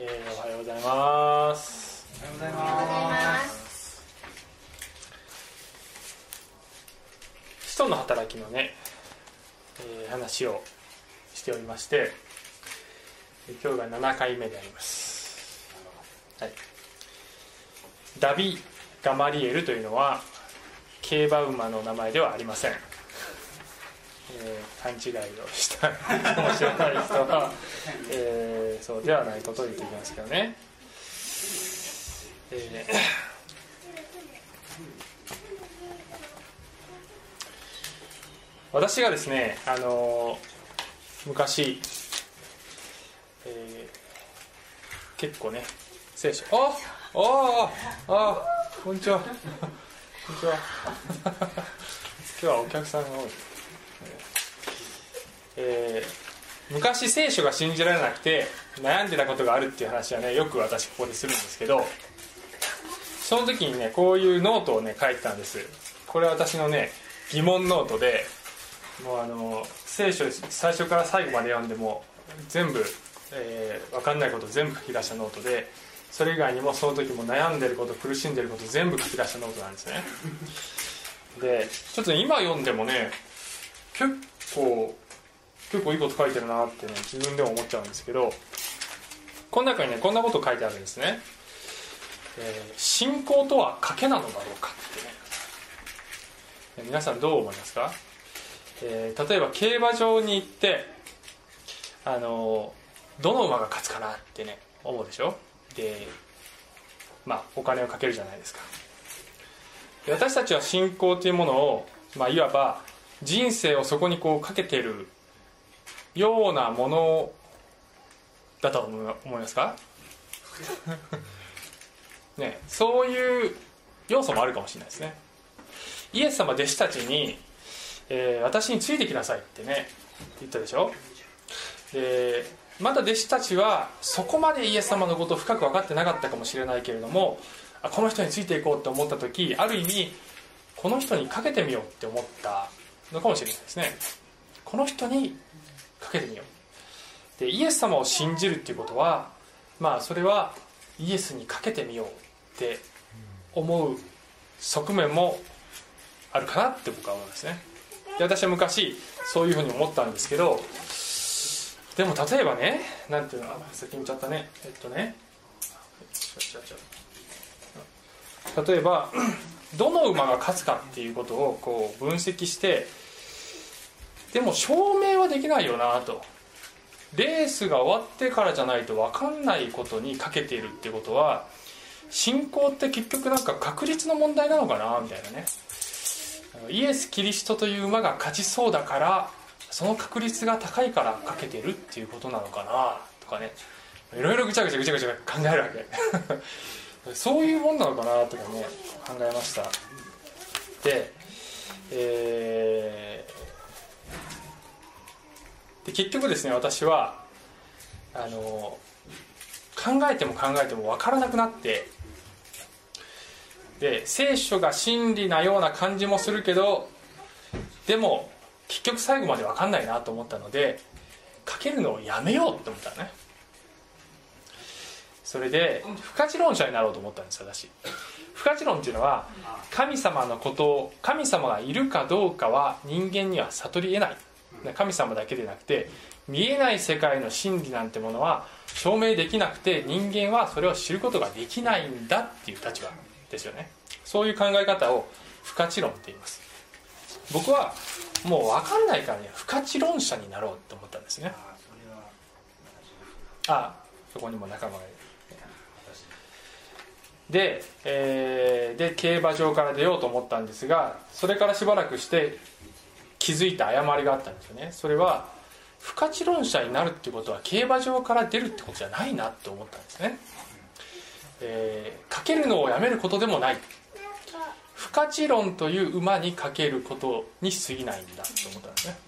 [0.00, 2.06] えーおはようございます。
[2.22, 4.04] おはようございます。
[7.66, 8.74] 使徒の働きのね、
[9.80, 10.62] えー話を
[11.34, 12.12] しておりまして
[13.62, 15.68] 今日が7回目であります、
[16.38, 16.52] はい、
[18.20, 18.58] ダビ・
[19.02, 20.20] ガマリエルというのは
[21.02, 22.72] 競馬馬の名前ではありません、
[24.32, 27.52] えー勘違いをしたかもしれない人は、
[28.10, 30.54] えーそうではないことを言っていきますけどね、
[32.50, 32.94] えー
[38.72, 40.38] 私がですねあの
[41.26, 41.80] 昔、
[43.46, 43.98] えー
[45.18, 45.64] 結構ね
[46.14, 46.70] 聖書あ
[47.12, 47.72] あ
[48.06, 48.42] ああ
[48.84, 49.18] こんにちは。
[49.18, 49.30] こ
[50.32, 50.54] んにちは。
[51.24, 51.36] 今
[52.40, 53.30] 日はお客さんが多い
[55.58, 56.28] えー
[56.70, 58.46] 昔聖書が信じられなくて
[58.82, 61.80] 悩んでたことがあるっていう話はねよく私ここでするんですけど
[63.22, 65.58] その時にねこういうノートをね書いてたんです。
[66.06, 66.90] これは私のね
[67.32, 68.26] 疑問ノートで
[69.02, 72.04] もうあの聖書最初から最後まで読んでも
[72.50, 72.84] 全部、
[73.32, 75.70] えー分かんないこと全部書き出したノートで
[76.10, 80.02] それ以外にもその時も悩んでること苦しんでること全部書き出したノートなんですね。
[81.40, 83.10] でちょっと今読んでもね
[83.94, 84.14] 結
[84.54, 84.94] 構
[85.70, 88.32] 結構いいこと書いてるなってね自分でも思っちゃうんですけど
[89.50, 91.20] この中にねこんなこと書いてあるんですね、
[92.38, 94.72] えー信仰とは賭けなのだろうかっ
[96.76, 96.86] てね。
[96.86, 97.92] 皆さんどう思いますか？
[98.82, 100.86] えー例えば競馬場に行って
[102.04, 102.72] あの
[103.20, 105.36] どの馬が勝つかなってね思うでしょ？
[105.74, 106.06] で
[107.26, 108.60] まあお金をかけるじゃないですか。
[110.08, 112.80] 私たちは信仰というものを、まあ、いわば
[113.22, 115.08] 人生をそこにこうかけてる
[116.18, 117.30] ようなもの
[118.60, 119.76] だと思いますか？
[122.36, 123.56] ねそういう
[124.08, 125.14] 要素もあるかもしれないですね。
[126.12, 127.38] イエス様弟子たちに
[128.08, 129.88] えー私についてきなさいってね
[130.40, 130.92] 言ったでしょ？
[131.92, 132.44] で
[132.80, 137.38] まだ弟子たちはそこまでイエス様のことを深く分かってなかったかもしれないけれども
[137.82, 140.12] あこの人についていこうって思った時ある意味
[140.76, 142.68] この人にかけてみようって思った
[143.12, 143.96] のかもしれないですね。
[144.64, 145.36] この人に
[146.08, 147.40] かけてみよう。
[147.40, 149.30] でイエス様を信じるっていうことは
[149.78, 150.54] まあそれは
[150.98, 152.10] イエスにかけてみようっ
[152.58, 152.80] て
[153.54, 153.96] 思う
[154.58, 155.38] 側面も
[156.32, 157.60] あるかなって僕は思いますね。
[158.18, 158.96] で私は昔
[159.32, 160.60] そういうふうに思ったんですけど
[161.96, 164.48] でも例えばねなんていうの先に言っちゃったね。
[164.64, 165.14] えっとね。
[168.66, 169.10] 例えば
[169.76, 172.86] どの馬が勝つかっていうことをこう分析して
[174.32, 176.22] でも証明はできないよなと。
[177.16, 181.46] レースが終わってからじゃないと分かんないことにかけているってことは
[182.10, 185.46] 信仰って結局なんか確率の問題なのかなみたいなね。
[186.68, 189.30] イエス・キリストという馬が勝ちそうだから
[189.70, 193.52] その確率が高いからかけてるっていうことなのかなとかね。
[194.16, 195.68] いろいろぐちゃぐちゃぐちゃぐちゃ考えるわ
[197.04, 197.12] け。
[197.14, 198.66] そういうもんなのかなとかね
[199.06, 199.62] 考えました。
[200.82, 201.12] で,、
[201.90, 203.37] えー
[205.88, 207.14] で結局ですね私は
[208.14, 208.76] あの
[209.74, 211.88] 考えても考えても分からなくなって
[213.80, 216.90] で聖書が真理なような感じもするけど
[217.86, 218.30] でも
[218.66, 220.78] 結局最後まで分かんないなと思ったので
[221.46, 223.10] かけるのをやめようって思ったのね。
[225.24, 227.70] それで不価値論者になろうと思ったんです私。
[228.34, 229.26] 不価値論っていうのは
[229.70, 234.16] 神様のことを神様がいるかどうかは人間には悟り得ない。
[234.74, 235.90] 神様だけでなくて
[236.26, 242.90] 見えない世界の真理なんてものは証明できなくて人間はそれを知ることができないんだっていう立場
[243.30, 243.70] ですよね。
[244.04, 245.08] そういう考え方を
[245.42, 246.40] 不価値論って言います。
[247.32, 247.74] 僕は
[248.24, 251.32] もう分かんないからね不価値論者になろうと思ったんですね。
[253.48, 253.74] あ
[254.12, 254.98] そこにも仲間がいる。
[257.30, 262.38] で,、えーで競馬場から出ようと思ったんですがそれからしばらくして
[263.18, 264.70] 気づいた誤りがあったんですよね。
[264.72, 265.28] それは
[265.80, 270.18] 不価値論者になるってことは競馬場から出るってことじゃないなって思ったんですね。
[271.40, 273.56] えーかけるのをやめることでもない。
[274.74, 278.98] 不価値論という馬にかけることに過ぎないんだと思ったんですね。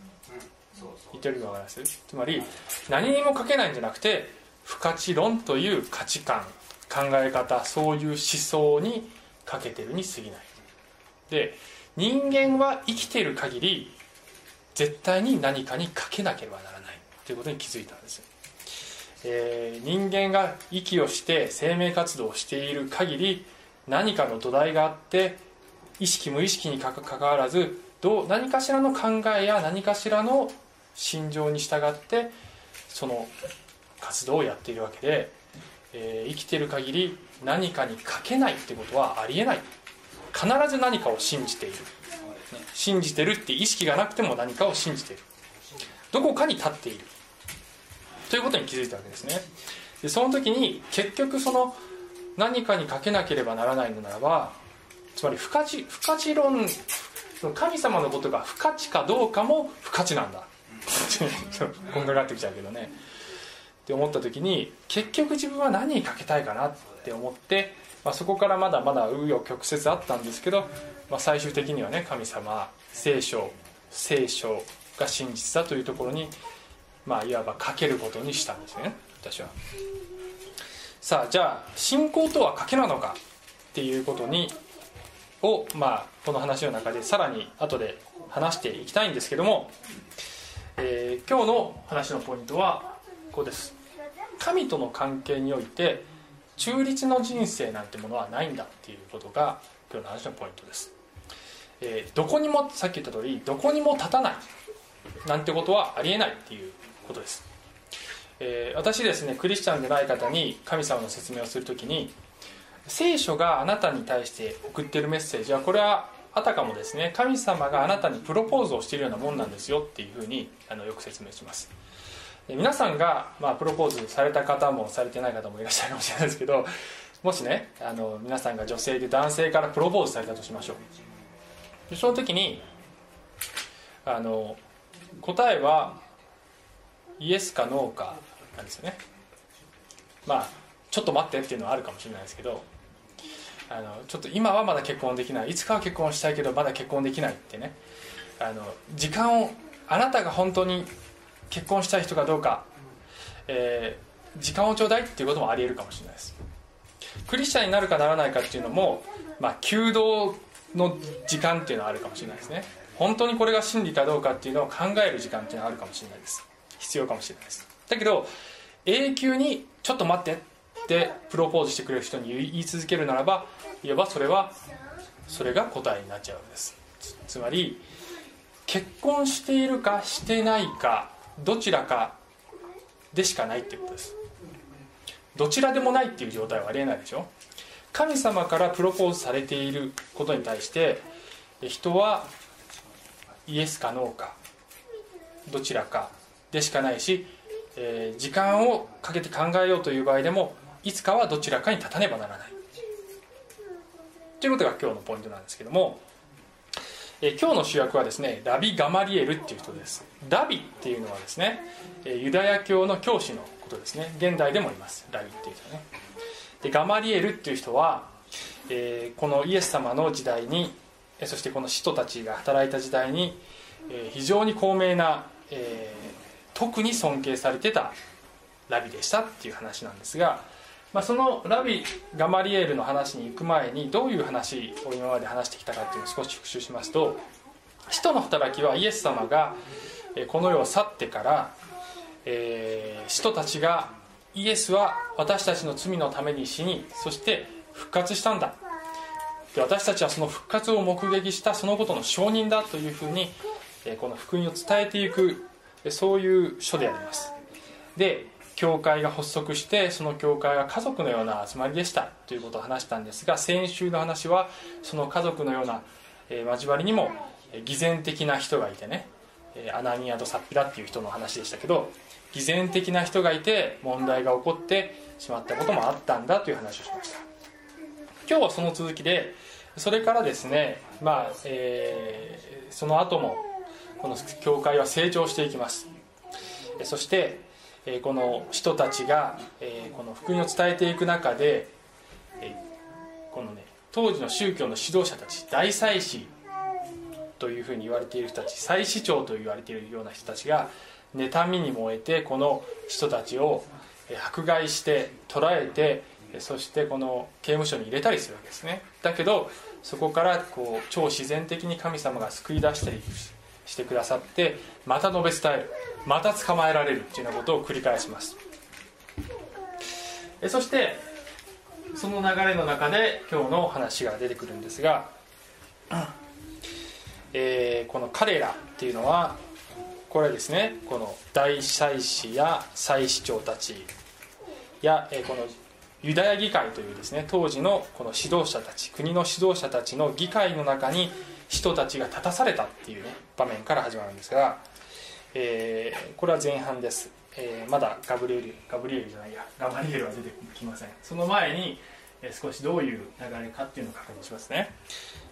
[1.13, 1.83] 言ってる意味わかります？
[2.09, 2.43] つまり
[2.89, 4.31] 何にもかけないんじゃなくて
[4.65, 6.43] 不価値論という価値観
[6.89, 9.11] 考え方そういう思想に
[9.45, 10.41] かけてるに過ぎない。
[11.31, 11.59] で
[11.97, 13.93] 人間は生きている限り
[14.81, 18.23] 絶対に何かにかけなければならないということに気づいたんです。
[19.27, 23.44] えー、人間が息をして生命活動をしている限り
[23.88, 25.37] 何かの土台があって
[25.99, 30.50] 意識無意識にかかわらずどう何かしらの考えや何かしらの
[30.94, 32.31] 心情に従って
[32.88, 33.29] その
[34.00, 35.31] 活動をやっているわけで、
[35.93, 39.61] えー、生きてる限り何かにかけないってことはありえない。
[40.32, 41.75] 必ず何かを信じている。
[42.75, 45.23] 信じてるって意識がなくても何かを信じている。
[46.12, 47.05] どこかに立っている。
[48.31, 49.41] ということに気づいたわけですね。
[50.02, 51.75] でその時に結局その
[52.37, 54.52] 何かにかけなければならないのならば
[55.14, 56.67] つまり不価値不価値論
[57.55, 60.44] 神様のことが不価値かどうかも不価値なんだ。
[61.93, 62.91] こんがらってきちゃうけどね。
[63.82, 66.73] って思った時に結局自分は何にかけたいかなっ
[67.03, 67.75] て思って、
[68.05, 70.69] まあ、そこからまだまだ紆余曲折あったんですけど、
[71.11, 73.51] まあ、最終的にはね神様聖書
[73.91, 74.62] 聖書
[74.97, 76.29] が真実だというところに、
[77.05, 79.49] まあ、いわばかけることにしたんですね私は。
[81.01, 83.17] さあじゃあ信仰とは賭けなのか
[83.71, 84.49] っていうことに
[85.43, 87.99] を、まあ、この話の中でさらに後で
[88.29, 89.71] 話していきたいんですけども、
[90.77, 92.99] えー、今日の話のポイントは
[93.33, 93.75] こうです。
[94.39, 96.03] 神との関係において
[96.56, 99.61] 中立の人生なんてものはないんだっていうことが
[99.91, 100.93] 今日の話のポイントです、
[101.81, 104.32] えー、どこにもさっき言った通りどこにも立たない
[105.27, 106.73] なんてことはありえないっていう
[107.06, 107.43] ことです、
[108.38, 112.12] えー、私ですねクリスチャンでない方に神様の説明をするときに
[112.87, 121.71] 聖書があなたに対して送っているメッセージはこれはあたかもですね神様があなたにプロポーズをしているようなもんなんですよっていうふうにあのよく説明します。
[122.49, 126.67] 皆さんが、まあ、プロポーズされた方もされてない方もいらっしゃるかもしれないですけど
[127.23, 130.77] もしねあの皆さんが女性で男性からプロポーズされたとしましょう。
[131.91, 132.63] でその時に
[134.05, 134.57] あの
[135.21, 135.99] 答えは
[137.19, 138.17] イエスかノーか
[138.57, 138.97] なんですよね。
[140.27, 140.49] まあ
[140.91, 142.63] ちょっと待ってっていうのはあるかもしれないですけど
[143.69, 145.51] あのちょっと今はまだ結婚できない。
[145.51, 147.75] いつかは結婚したいけどまだ結婚できないってね。
[148.39, 148.63] あの
[148.95, 149.51] 時間を
[149.87, 150.87] あなたが本当に
[151.51, 152.65] 結婚したい人かどうか、
[153.49, 156.35] えー、時間をちょうだいっていうこともありえるかもしれないです。
[157.27, 159.03] クリスチャンになるかならないかっていうのも、
[159.41, 160.35] まあ、弓道
[160.75, 162.64] の時間っていうのはあるかもしれないですね。
[162.96, 166.44] 本当にこれが真理かどうかっていうのを考える時間っていうのはあるかもしれないです。
[166.78, 167.67] 必要かもしれないです。
[167.88, 168.26] だけど
[168.84, 170.32] 永久に「ちょっと待って」
[170.84, 173.46] ってプロポーズしてくれる人に言い続けるならば
[173.82, 174.52] いわばそれは
[175.28, 176.76] それが答えになっちゃうわけです。
[177.26, 177.81] つまり
[178.67, 182.14] 結婚しているかしてないかどちらか
[183.12, 184.14] でしかないっていうことです。
[185.37, 187.26] どちらでもないっていう状態はありえないでしょ。
[187.93, 191.03] 神様からプロポーズされていることに対して
[191.63, 192.25] 人は
[193.47, 194.35] イエスかノーか
[195.51, 196.11] どちらか
[196.53, 197.27] でしかないし、
[197.77, 202.49] えー、時間をかけて考えようという場合でもいつかはどちらかに立たねばならない。
[204.41, 206.01] ということが今日のポイントなんですけども
[207.21, 210.05] え今日の主役はですねラビ・ガマリエルっていう人です。
[210.31, 211.61] ラビっていうのはですね
[212.05, 214.15] ユダヤ教の教師のことですね。
[214.19, 215.07] 現代でもいます。
[215.13, 215.83] ラビっていう人ね。
[216.62, 218.05] でガマリエルっていう人は、
[218.69, 220.73] えー、このイエス様の時代に
[221.25, 223.39] そしてこの使徒たちが働いた時代に、
[223.91, 227.93] えー、非常に高名な、えー、特に尊敬されてた
[228.69, 230.43] ラビでしたっていう話なんですが
[230.93, 231.84] まあ、そのラビ・
[232.17, 237.17] ガマリエルの話に行く前にどういう話を今まで話してきたかっていうのを少し復習しますと
[237.91, 239.55] 使徒の働きはイエス様が
[240.27, 241.55] この世を去ってから、
[242.25, 243.91] えー、使徒たちが
[244.34, 248.55] イエスは私たちの罪のために死にそして復活したんだ。
[249.55, 253.31] で私たちはその復活を目撃したそのことの証人だというふうに
[254.01, 255.44] この福音を伝えていく
[255.89, 257.32] そういう書であります。
[257.96, 264.51] で教会が発足してその教会は家族のような集まりでしたということを話したんですが先週の話は
[264.82, 265.81] その家族のような、
[266.29, 267.10] 交わりにも
[267.65, 269.08] 偽善的な人がいてね
[269.75, 271.91] アナニアとサッピラっていう人の話でしたけど
[272.32, 277.19] 偽善的な人がいて問題が起こってしまったこともあったんだという話をしました。
[278.29, 279.34] 今日はその続きで
[279.77, 283.37] それからですねまあ、えー、その後も
[283.99, 285.89] この教会は成長していきます。
[286.84, 287.41] そして
[288.03, 289.39] この人たちが、
[289.96, 291.69] この福音を伝えていく中で、
[293.32, 296.27] このね当時の宗教の指導者たち大祭司
[297.39, 300.69] というふうに言われている人たち祭司長と言われているような人たちが
[301.17, 303.64] 妬みに燃えてこの人たちを
[304.26, 306.02] 迫害して捕らえて
[306.38, 308.82] そしてこの刑務所に入れたりするわけですね。
[309.02, 309.50] だけど
[309.82, 313.00] そこからこう超自然的に神様が救い出したり
[313.67, 315.70] してくださってまた述べ伝える。
[316.06, 318.36] また捕まえられるっていうようなことを繰り返します。
[320.48, 320.96] そして
[321.94, 325.08] その流れの中で今日の話が出てくるんですが、
[327.32, 329.36] えー、この彼らっていうのは
[330.10, 330.74] これですね。
[330.88, 333.86] この大祭司や祭司長たち
[334.82, 335.46] や、え、この
[336.02, 341.10] ユダヤ議会というですね当時のこの指導者たち国の指導者たちの議会の中に
[341.48, 344.58] 人たちが立たされたっていうね場面から始まるんですが、
[345.34, 350.88] えー、これは前半です、えー、まだガブリエルガブリエルじゃないやガバリエルは出てきません。
[351.02, 351.79] その前に、
[352.22, 354.70] え、少しどういう流れかっていうのを確認しますね、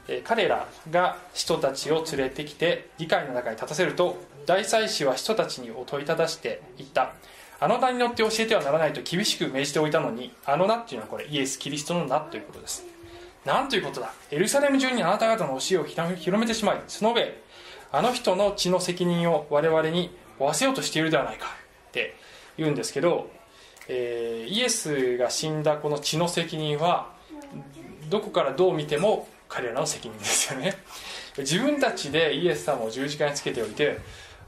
[0.07, 7.13] え彼らが人たちを連れてきて議会の中に立たせると大祭司は人たちに問いただしていった。
[7.61, 12.87] あの名によって教えてはならないと厳しく命じておいたのにあの名っていうのはこれイエス・キリストの名ということです。
[13.45, 14.13] なんということだ。
[14.31, 17.41] エルサレム中にあなた方の教えを広めてしまいその上
[17.91, 21.49] あの人の血の責任を我々に負わせようとしているではないか。
[21.89, 22.15] って
[22.57, 23.31] 言うんですけど、
[23.89, 27.13] えー、イエスが死んだこの血の責任は
[28.11, 30.77] どこからどう見ても彼らの責任ですよね。
[31.39, 33.99] 自分たちでイエス様を十字架につけておいて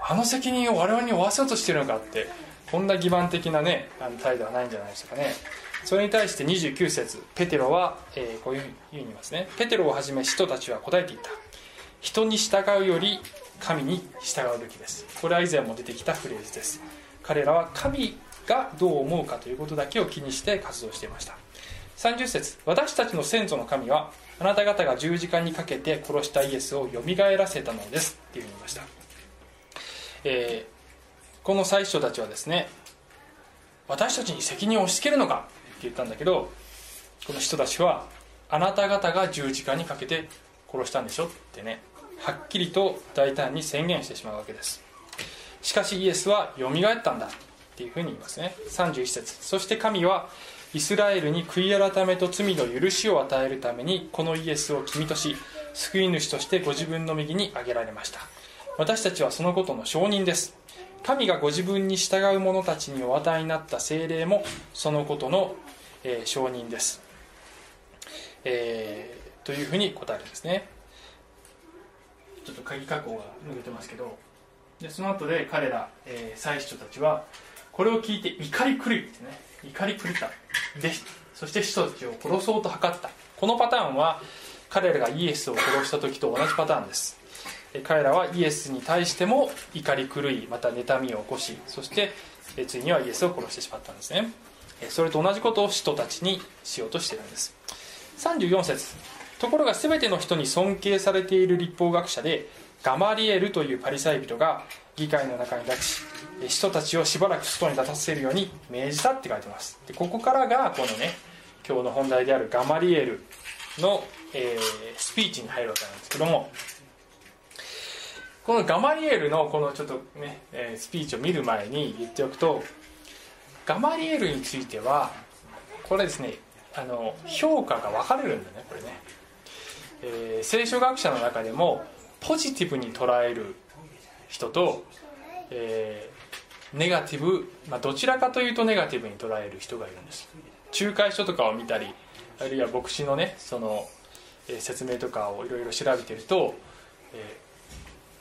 [0.09, 2.29] あの責任を我々に負わせようとしてるのかって
[2.71, 5.35] こんな欺瞞的なねあの態度はないんじゃないでしょうかね。
[5.85, 9.49] それに対して29節ペテロは、えー、こういうふうに言いますね。
[9.59, 11.31] ペテロをはじめ使徒たちは答えていた。
[12.01, 13.21] 人に従うより
[13.61, 15.07] 神に従うべきです。
[15.21, 16.81] これは以前も出てきたフレーズです。
[17.23, 21.37] 彼らは神がどう思うかということだけを気にして活動していました。
[21.97, 28.83] 30節私たちの先祖の神はあなた方が十字架にかけて殺したイエスをよみがえらせたのですっていうふうに言いました、
[30.25, 30.81] えー
[31.43, 32.69] この最初たちはですね
[33.89, 36.51] 私たちに責任を押し付けるのかって言ったんだけど
[37.27, 38.07] この人たちは
[38.51, 40.29] あなた方が十字架にかけて
[40.71, 41.83] 殺したんでしょってね
[42.19, 44.83] はっきりと大胆に宣言してしまうわけです。
[45.63, 47.31] しかしイエスはよみがえったんだっ
[47.77, 48.55] ていうふうに言いますね。
[48.69, 49.35] 31節。
[49.41, 50.29] そして神は
[50.75, 55.35] イスラエルに悔い改めと罪の許しを与えるためにこのイエスを君とし
[55.73, 58.21] 救い主としてご自分の右に挙げられました。
[58.79, 60.57] 私たちはそのことの証人です。
[61.03, 65.55] 神がご自分に従う者たちにお与えになった精霊もそのことの、
[66.05, 67.01] えー、証人です、
[68.45, 70.69] えー、というふうに答えるんですね。
[72.45, 74.19] ちょっと鍵加工が抜けてますけど
[74.81, 77.25] でその後で彼ら、えー、祭司長たちは
[77.73, 80.31] これを聞いて怒り狂いってね怒り狂った。
[80.81, 80.93] で
[81.35, 83.11] そして人たちを殺そうと図った。
[83.37, 84.21] このパターンは
[84.69, 87.20] 彼らがイエスを殺した時と同じパターンです。
[87.85, 92.13] 彼らはイエスに対しても怒り狂いまた妬みを起こしそして
[92.67, 94.33] ついにはイエスを殺してしまったんですね。
[94.89, 97.55] それと同じことを人たちにしようとしているんです。
[98.19, 98.97] 34節。
[99.39, 102.49] ところが全ての人に尊敬されている立法学者で
[102.83, 104.65] ガマリエルというパリサイ人が
[104.97, 106.03] 議会の中に立
[106.47, 109.79] ち人たちをしばらく外に立たせるように命じたって書いてます。
[109.87, 111.13] でここからがこのね
[111.67, 113.23] 今日の本題であるガマリエル
[113.79, 116.51] の、えー、スピーチに入るわけなんですけども
[118.51, 122.61] このガマリエルのこのちょっとね、えスピーチを見る前に言っておくと
[123.65, 125.13] ガマリエルについては
[125.85, 126.35] これですね
[126.75, 128.89] あの評価が分かれるんだねこれね、
[130.03, 131.85] えー、聖書学者の中でも
[132.19, 133.55] ポジティブに捉える
[134.27, 134.83] 人と、
[135.51, 140.29] えー、ネガティブ、まあ、どちらかというとネガティブに捉える人がいるんです。
[140.77, 141.87] 仲介書とかを見たり
[142.41, 143.87] あるいは牧師のねその、
[144.49, 146.57] えー、説明とかをいろいろ調べてると、
[147.15, 147.39] え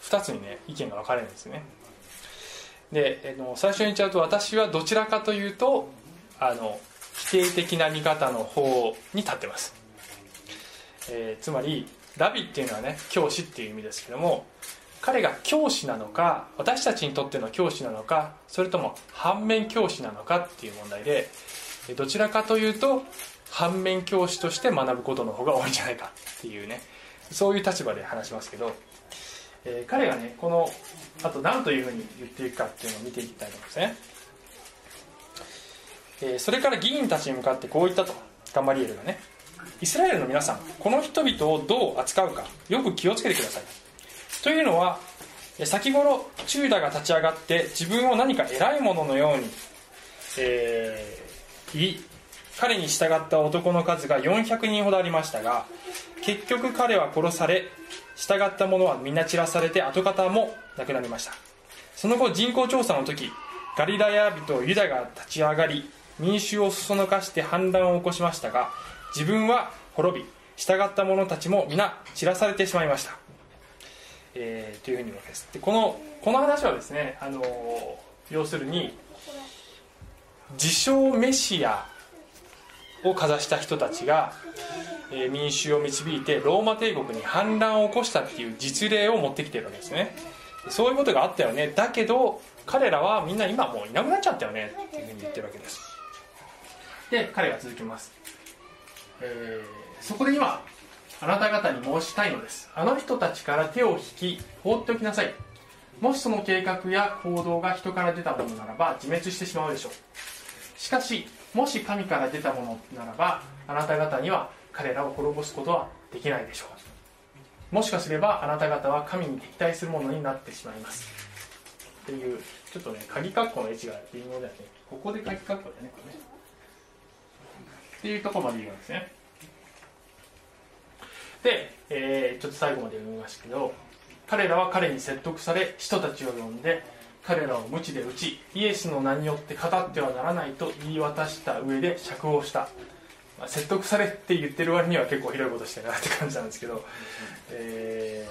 [0.02, 1.64] 2つにね意見が分かれるんですね。
[2.92, 5.90] で、えの最初に言っちゃうと私はどちらかというと
[6.40, 6.80] あの
[7.14, 9.74] 否定的な見方の方に立ってます、
[11.12, 11.88] えー、つまり
[12.18, 14.46] ラビっていうのはね教師っていう意味ですけども
[15.02, 21.30] 彼が教師なのか私たちにとっての教師なのかそれとも反面教師なのかっていう問題で
[21.96, 23.04] どちらかというと
[23.50, 26.82] 反面教師として学ぶことの方が多いんじゃないかっていうね
[27.32, 28.74] そういう立場で話しますけど
[29.70, 30.68] えー、彼がねこの
[31.22, 33.96] あと何というふうに言っていくかっていうのを見ていきたいと思いますね、
[36.22, 38.14] えー、それから議員たちに向かってこう言ったと
[38.54, 39.20] ガマリエルがね。
[39.82, 43.64] イスラエルの皆さんこの人々をどう扱うかよく気をつけてください。
[44.44, 45.00] というのは
[45.66, 49.46] 先頃チューダが立ち上がって自分を何か偉いもののように、
[50.38, 52.00] えー、
[52.58, 55.66] 彼に従った男の数が400人ほどありましたが
[56.22, 57.66] 結局彼は殺され
[58.20, 61.32] 従った者は皆散らされて跡形もなくなりました。
[61.96, 63.32] その後人口調査の時
[63.78, 68.72] ガリラヤ人ユダが立ち上がり民衆をそそのかして反乱を起こしましたが
[69.16, 70.26] 自分は滅び
[70.58, 73.18] 従った者たちも皆散らされてしまいました、
[74.36, 75.48] えー、というふうに言うわけです。
[75.54, 77.42] でこのこの話はですね、あの
[78.30, 78.94] 要するに
[80.54, 81.86] 自称メシア
[83.04, 84.34] をかざした人たちが、
[85.12, 90.16] えー民衆を導いてローマ帝国に反乱を起こしたっていう実例を持ってきてるわけですね。
[90.70, 91.72] そういうことがあったよね。
[91.76, 94.72] だけど彼らはみんな今もういなくなっちゃったよね。
[94.88, 95.80] っていうふうに言ってるわけです。
[97.10, 98.12] で彼が続きます、
[99.22, 100.64] えーそこで今
[101.22, 102.70] あなた方に申したいのです。
[102.74, 105.34] あの人たちから手を引き放っておきなさい。
[106.00, 109.92] もしその計画や行動が人から出たものならば自滅してしまうでしょう。
[110.80, 116.66] しかしもし神から出たものならばあなた方には彼らを滅ぼすことはできないでしょ
[117.72, 117.76] う。
[117.76, 121.08] もしかすればあなた方は神に敵対するものになってしまいます。
[122.04, 122.40] っていう
[122.72, 124.52] ちょっとね鍵括弧の位置が微妙だよね。
[124.90, 126.20] ここで鍵括弧だよねこれね。
[127.98, 129.12] っていうとこまで言うんですね。
[131.44, 133.74] で、えーちょっと最後まで読みましたけど
[134.28, 136.84] 彼らは彼に説得され人たちを呼んで
[137.30, 142.70] 彼らを鞭で打ちイエスの名によって語ってはならないと言い渡した上で釈放した、
[143.38, 146.84] まあ、説得されって言ってる割には結構ひどいことしてるなって感じなんですけど、
[147.54, 148.28] え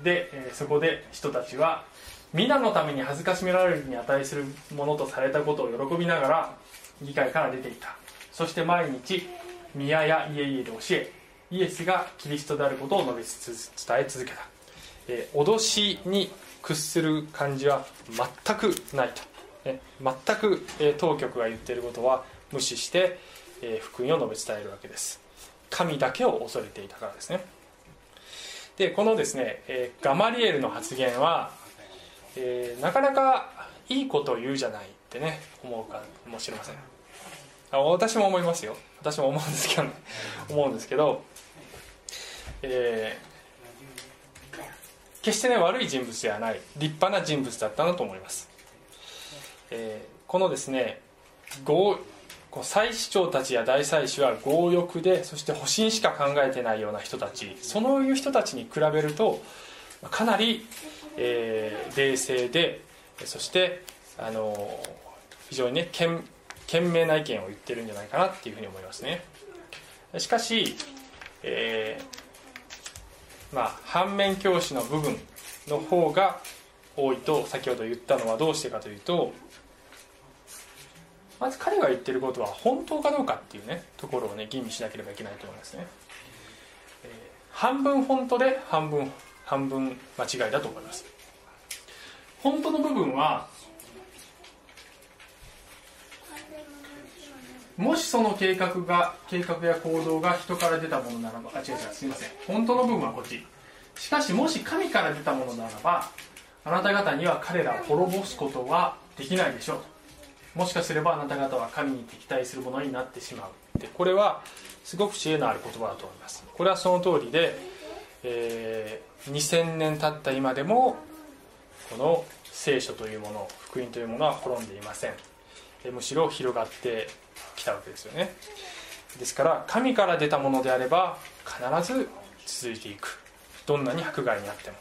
[0.00, 1.84] ーで、えーそこで人たちは
[2.32, 6.54] 皆のために恥ずかしめられるに値するものとされたことを喜びながら
[7.02, 7.94] 議会から出ていた。
[8.32, 9.28] そして毎日
[9.74, 11.12] 宮や家々で教え
[11.50, 13.14] イエスがキリストであることを述
[13.86, 14.38] べ伝え続けた、
[15.08, 16.30] えー脅しに
[16.62, 19.10] 屈する感じは全くない
[19.64, 23.18] と、ね全く、え当局が言っていることは無視して、
[23.62, 25.20] え福音を述べ伝えるわけです。
[25.70, 27.44] 神だけを恐れていたからですね。
[28.76, 31.50] でこのですね、えガマリエルの発言は、
[32.36, 33.50] えなかなか
[33.88, 36.74] いいことを言うじゃないってね思うかもしれません。
[37.70, 38.76] あ私も思いますよ。
[39.00, 39.90] 私も思うんですけどね。
[40.48, 41.22] 思うんですけど、
[42.62, 43.37] えー
[45.22, 48.48] 決してね悪い人物ではない立派な人物だったなと思います、
[49.70, 51.00] えーこのですね
[51.64, 51.98] 強
[52.62, 57.56] 祭司長たちや大祭司は強欲でそして保身しか考えてないような人たち。
[57.62, 59.42] そのいう人たちに比べると
[60.10, 60.66] かなり、
[61.16, 62.82] えー冷静で
[63.24, 63.82] そして
[64.18, 64.80] あの
[65.48, 66.22] 非常にね賢
[66.66, 69.24] 賢明な意見を言ってるんじゃないかなっていうふうに思いますね。
[70.18, 70.76] しかし、
[71.42, 72.27] えー
[73.52, 75.16] まあ、反面教師の部分
[75.68, 76.40] の方が
[76.96, 79.32] 多いと先ほど言ったのはどうしてかというと
[81.40, 85.86] まず彼が言ってることは本当かどうかっていうねところをね吟味しなければいけないと思いますね、
[87.04, 89.10] えー半分本当で半分
[89.44, 91.04] 半分間違いだと思います。
[92.40, 93.48] 本当の部分は
[97.78, 102.28] もしその計画が計画や行動が人から出たものならばあ違う違うすいません。
[102.46, 103.42] 本当の部分はこっち。
[103.96, 106.10] しかしもし神から出たものならば
[106.64, 109.80] あなた方には彼らを滅ぼすことはできないでしょ
[110.54, 113.78] うもしかすればあなた方は神に敵対するものになってしまう。
[113.78, 114.42] でこれは
[114.84, 116.44] すごく知恵のある言葉だと思います。
[116.56, 117.56] これはその通りで、
[118.24, 120.96] えー2000年経った今でも
[121.90, 125.12] この聖書というもの福音というものは滅んでいません。
[125.92, 127.08] むしろ広がって
[127.58, 128.34] きたわけですよね。
[129.18, 132.08] ですから神から出たものであれば必ず
[132.46, 133.20] 続いていく。
[133.66, 134.76] どんなに迫害にあっても。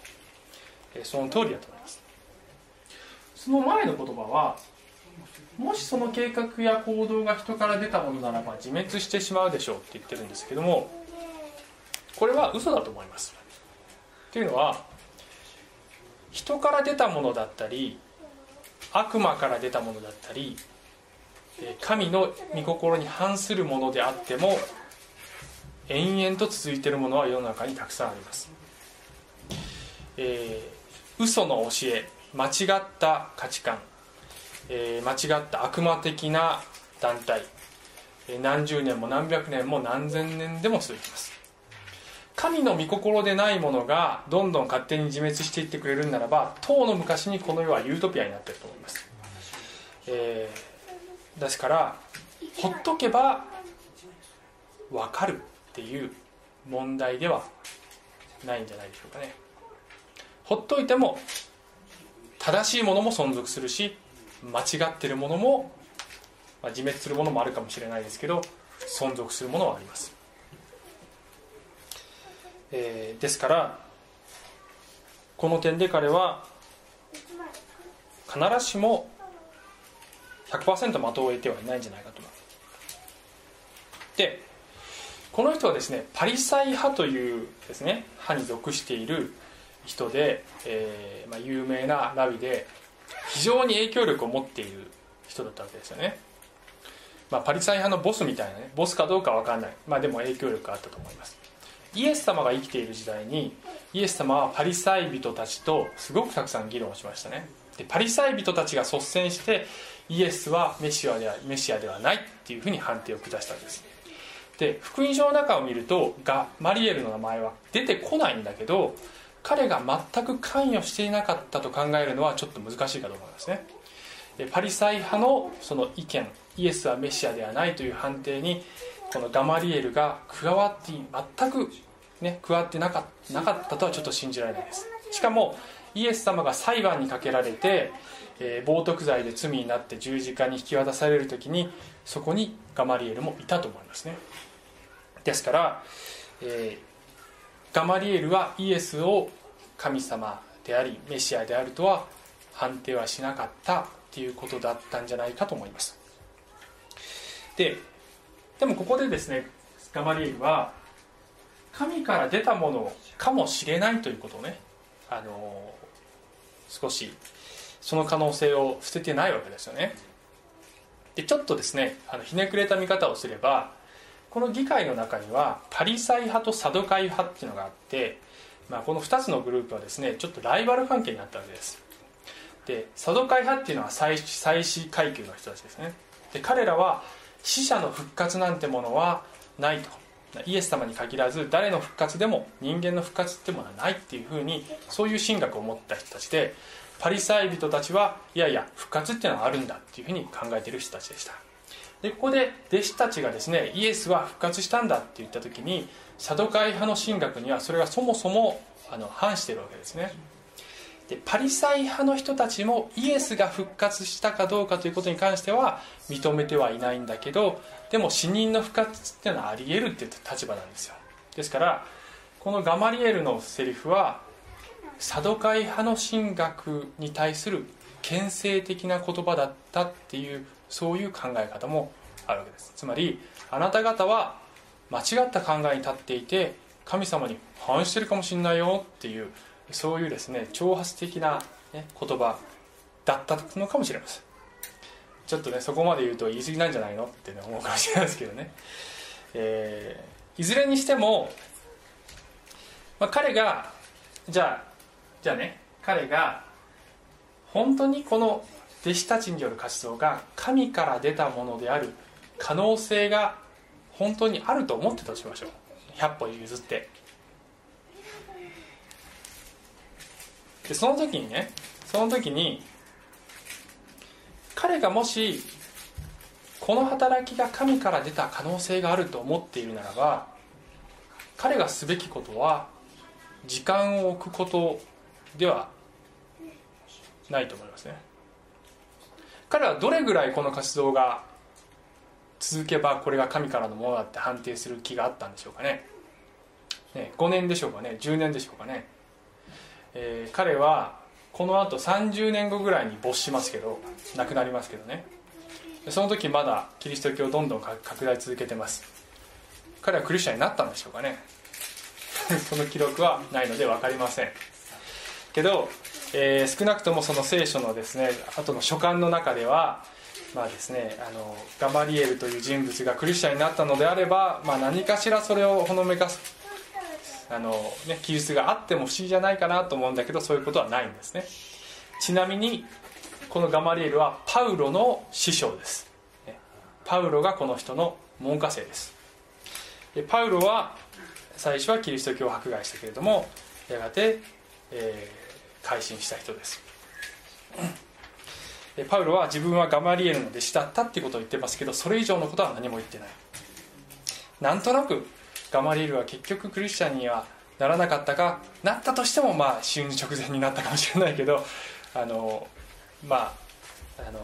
[0.95, 2.01] えその通りだと思います。
[3.35, 4.57] その前の言葉は
[5.57, 10.89] もしその計画や行動が人から出たものならば自滅してしまうでしょうって言ってるんですけども
[12.15, 13.35] これは嘘だと思います。
[14.29, 14.83] っていうのは
[16.31, 17.97] 人から出たものだったり
[18.91, 20.57] 悪魔から出たものだったり
[21.81, 24.57] 神の御心に反するものであっても
[25.89, 28.51] 延々と続いているものは世の中にたくさんあります、
[30.17, 30.77] えー
[31.19, 33.79] 嘘の教え間違った価値観、
[34.69, 36.61] えー間違った悪魔的な
[37.01, 37.43] 団体。
[38.29, 41.31] え何十年も何百年も何千年でも続きます。
[42.35, 49.09] 神の御心でないものがどんどん勝手に自滅していってくれるんならば当の昔にこの世はユートピアになってると思います、
[50.05, 50.66] えー
[51.39, 51.95] ですから
[52.57, 53.45] ほっとけば
[54.91, 56.11] 分かるっていう
[56.69, 57.43] 問題では
[58.45, 59.33] ないんじゃないでしょうかね。
[60.43, 61.19] ほっといても
[62.39, 63.95] 正しいものも存続するし
[64.43, 65.71] 間違ってるものも、
[66.61, 68.41] まあ、自滅するものもあるかもしれないですけど
[68.99, 70.13] 存続するものはあります。
[72.71, 73.79] えーですから
[75.37, 76.43] この点で彼は
[78.27, 79.09] 必ずしも
[80.51, 82.19] 100%的を得てはいないんじゃないかと。
[82.19, 82.31] 思う
[84.17, 84.41] で
[85.31, 89.33] この人はですねパリサイ派というですね派に属している
[89.85, 92.67] 人で、えーまあ、有名なラビで
[93.29, 94.91] 非常に影響力を持っている
[95.27, 96.17] 人だったわけですよね。
[97.29, 101.37] まあ、パリサイ派のボスみたいなねボスかどうか分かんない、まあ、でも影響力があったと思います。
[101.93, 103.53] イエス様が生きている時代に
[103.93, 107.47] イエス様はパリサイ人たちとすごくたくさん議論をしましたね。
[107.77, 109.67] でパリサイ人たちが率先して
[110.09, 113.83] イエスはメシアではメシアではないっていうふうに判定を下したんです。
[114.57, 118.95] で福音書の中を見るとガマリエルの名前は出てこないんだけど
[119.43, 119.81] 彼が
[120.13, 123.65] 全く関与していなかったと考えるのはちょっと難しいかと思いますね。
[124.51, 128.63] パリサイ派のその意見イエスはメシアではないという判定に
[129.13, 130.91] このガマリエルが加わって
[131.37, 131.71] 全く、
[132.21, 134.87] ね、加わってなかなかったとはちょっと信じられないです。
[135.11, 135.57] しかも
[135.95, 137.91] イエス様が裁判にかけられて、
[138.39, 141.69] えー、冒涜罪で罪になって十字架に引き渡される時に
[142.05, 144.17] そこにガマリエルもいたと思いますね。
[145.23, 145.83] ですから、
[146.41, 149.29] えー、ガマリエルはイエスを
[149.77, 152.05] 神様でありメシアであるとは
[152.53, 155.97] 判定はしなかったっていうことだったんじゃないかと思います。
[157.55, 157.77] で
[158.59, 159.47] でもここでですね
[159.93, 160.73] ガマリエルは
[161.71, 164.59] 神から出たものかもしれないということをね
[165.09, 165.73] あの
[166.69, 167.11] 少し
[167.87, 169.95] その可能性を捨ててないわけですよね。
[171.15, 173.71] でちょっとですねあのひねくれた見方をすれば
[174.29, 178.19] この議会の中にはパリサイ派とサドカイ派っていうのがあって、
[178.69, 181.81] まあ、この2つのグループはですねちょっとライバル関係になったわけです。
[182.65, 185.93] でサドカイ派っていうのは祭祀階級の人たちですね。
[186.33, 187.03] で彼らは
[187.41, 189.23] 死者の復活なんてものは
[189.57, 189.89] ないと。
[190.45, 196.53] イエス様に限らず誰の復活でも人間の復活ってものはないっていうふうにそういう神学を持った人たちで
[196.99, 201.33] パリサイ人たちはいやいや復活っていうのはあるんだっていうふうに考えている人たちでした。
[202.01, 210.13] でここで弟子たちがですねイエスは復活したんだって言った時にサドカイ派の神学にはそれがそもそもあの反しているわけですね。
[211.07, 220.95] でパリサイ派の人たちもイエスが復活したかどうかということに関しては認めてはいないんだけどでも死人の復活っていうのはありえるっていう立場なんですよ。
[221.35, 221.85] ですから
[222.39, 224.21] このガマリエルのセリフは
[224.99, 227.65] サドカイ派の神学に対する
[228.01, 231.91] 牽制的な言葉だったっていうそういう考え方も
[232.25, 232.73] あるわけです。
[232.75, 233.19] つまり
[233.51, 234.39] あなた方は
[234.89, 236.55] 間違った考えに立っていて
[236.85, 239.27] 神様に反してるかもしれないよっていう
[239.71, 241.41] そういうですね挑発的な、
[241.73, 242.37] ね、言葉
[243.05, 244.23] だったのかもしれません。
[245.27, 248.51] ちょっとねそこまで言うと言い過ぎなんじゃないのって思うかもしれないですけどね、
[249.33, 251.29] えー、いずれにしても、
[252.97, 253.69] まあ、彼が
[254.29, 254.66] じゃあ
[255.27, 256.41] じゃあね彼が
[257.47, 258.45] 本当にこの
[258.79, 261.89] 弟子たちによる活動が神から出たものである
[262.37, 263.35] 可能性が
[263.91, 265.49] 本当にあると思ってたとしましょう。
[265.97, 266.87] 100歩譲って。
[270.69, 271.51] でその時にね
[271.87, 272.63] その時に
[274.55, 275.41] 彼がもし
[276.61, 280.27] この働きが神から出た可能性があると思っているならば
[281.35, 282.69] 彼がすべきことは
[283.45, 284.79] 時間を置くこと
[285.37, 285.69] では
[287.29, 287.95] ないと思いますね。
[289.49, 291.23] 彼はどれぐらいこの活動が
[292.39, 295.87] 続けばこれが神からのものだって判定する気があったんでしょうかね。
[296.93, 297.97] ね5年でしょうかね。
[297.99, 298.87] 10年でしょうかね。
[299.93, 300.99] えー、彼は
[301.31, 303.79] このあと30年後ぐらいに没しますけど
[304.15, 305.05] 亡くなりますけどね。
[305.89, 308.83] その時まだキリスト教をどんどん拡大続けてます。
[309.81, 311.17] 彼はクリスチャンになったんでしょうかね。
[312.49, 314.31] その記録はないので分かりません。
[315.37, 315.69] けど、
[316.15, 319.83] えー、少なくともその聖書のですね後の書簡の中では
[320.33, 326.19] まあですね、あのガマリエルという人物がクリスチャンになったのであれば、まあ、何かしらそれをほのめかす
[327.29, 327.51] あの、
[327.87, 331.23] ね、記述があっても不思議じゃないかなと思うんだけどそういうことはないんですね。
[332.01, 332.65] ちなみに
[333.29, 335.89] このガマリエルはパウロの師匠です。
[336.83, 338.93] パウロがこの人の門下生です。
[339.93, 340.75] でパウロは
[341.35, 343.27] 最初はキリスト教を迫害したけれども
[343.69, 344.19] やがて、
[344.71, 345.26] えー、
[345.63, 346.61] 改心した人です。
[348.89, 353.07] パウロは自分はガマリエルの弟子だったっていうことを言ってますけどそれ以上のことは何も言ってない。
[354.39, 355.07] なんとなく
[355.51, 357.25] ガマリエルは結局クリスチャンには
[357.57, 361.43] ならなかったかなったとしてもまあ死ぬ直前になったかもしれないけど
[361.95, 362.47] あの
[363.07, 363.33] ま
[363.97, 364.19] ああの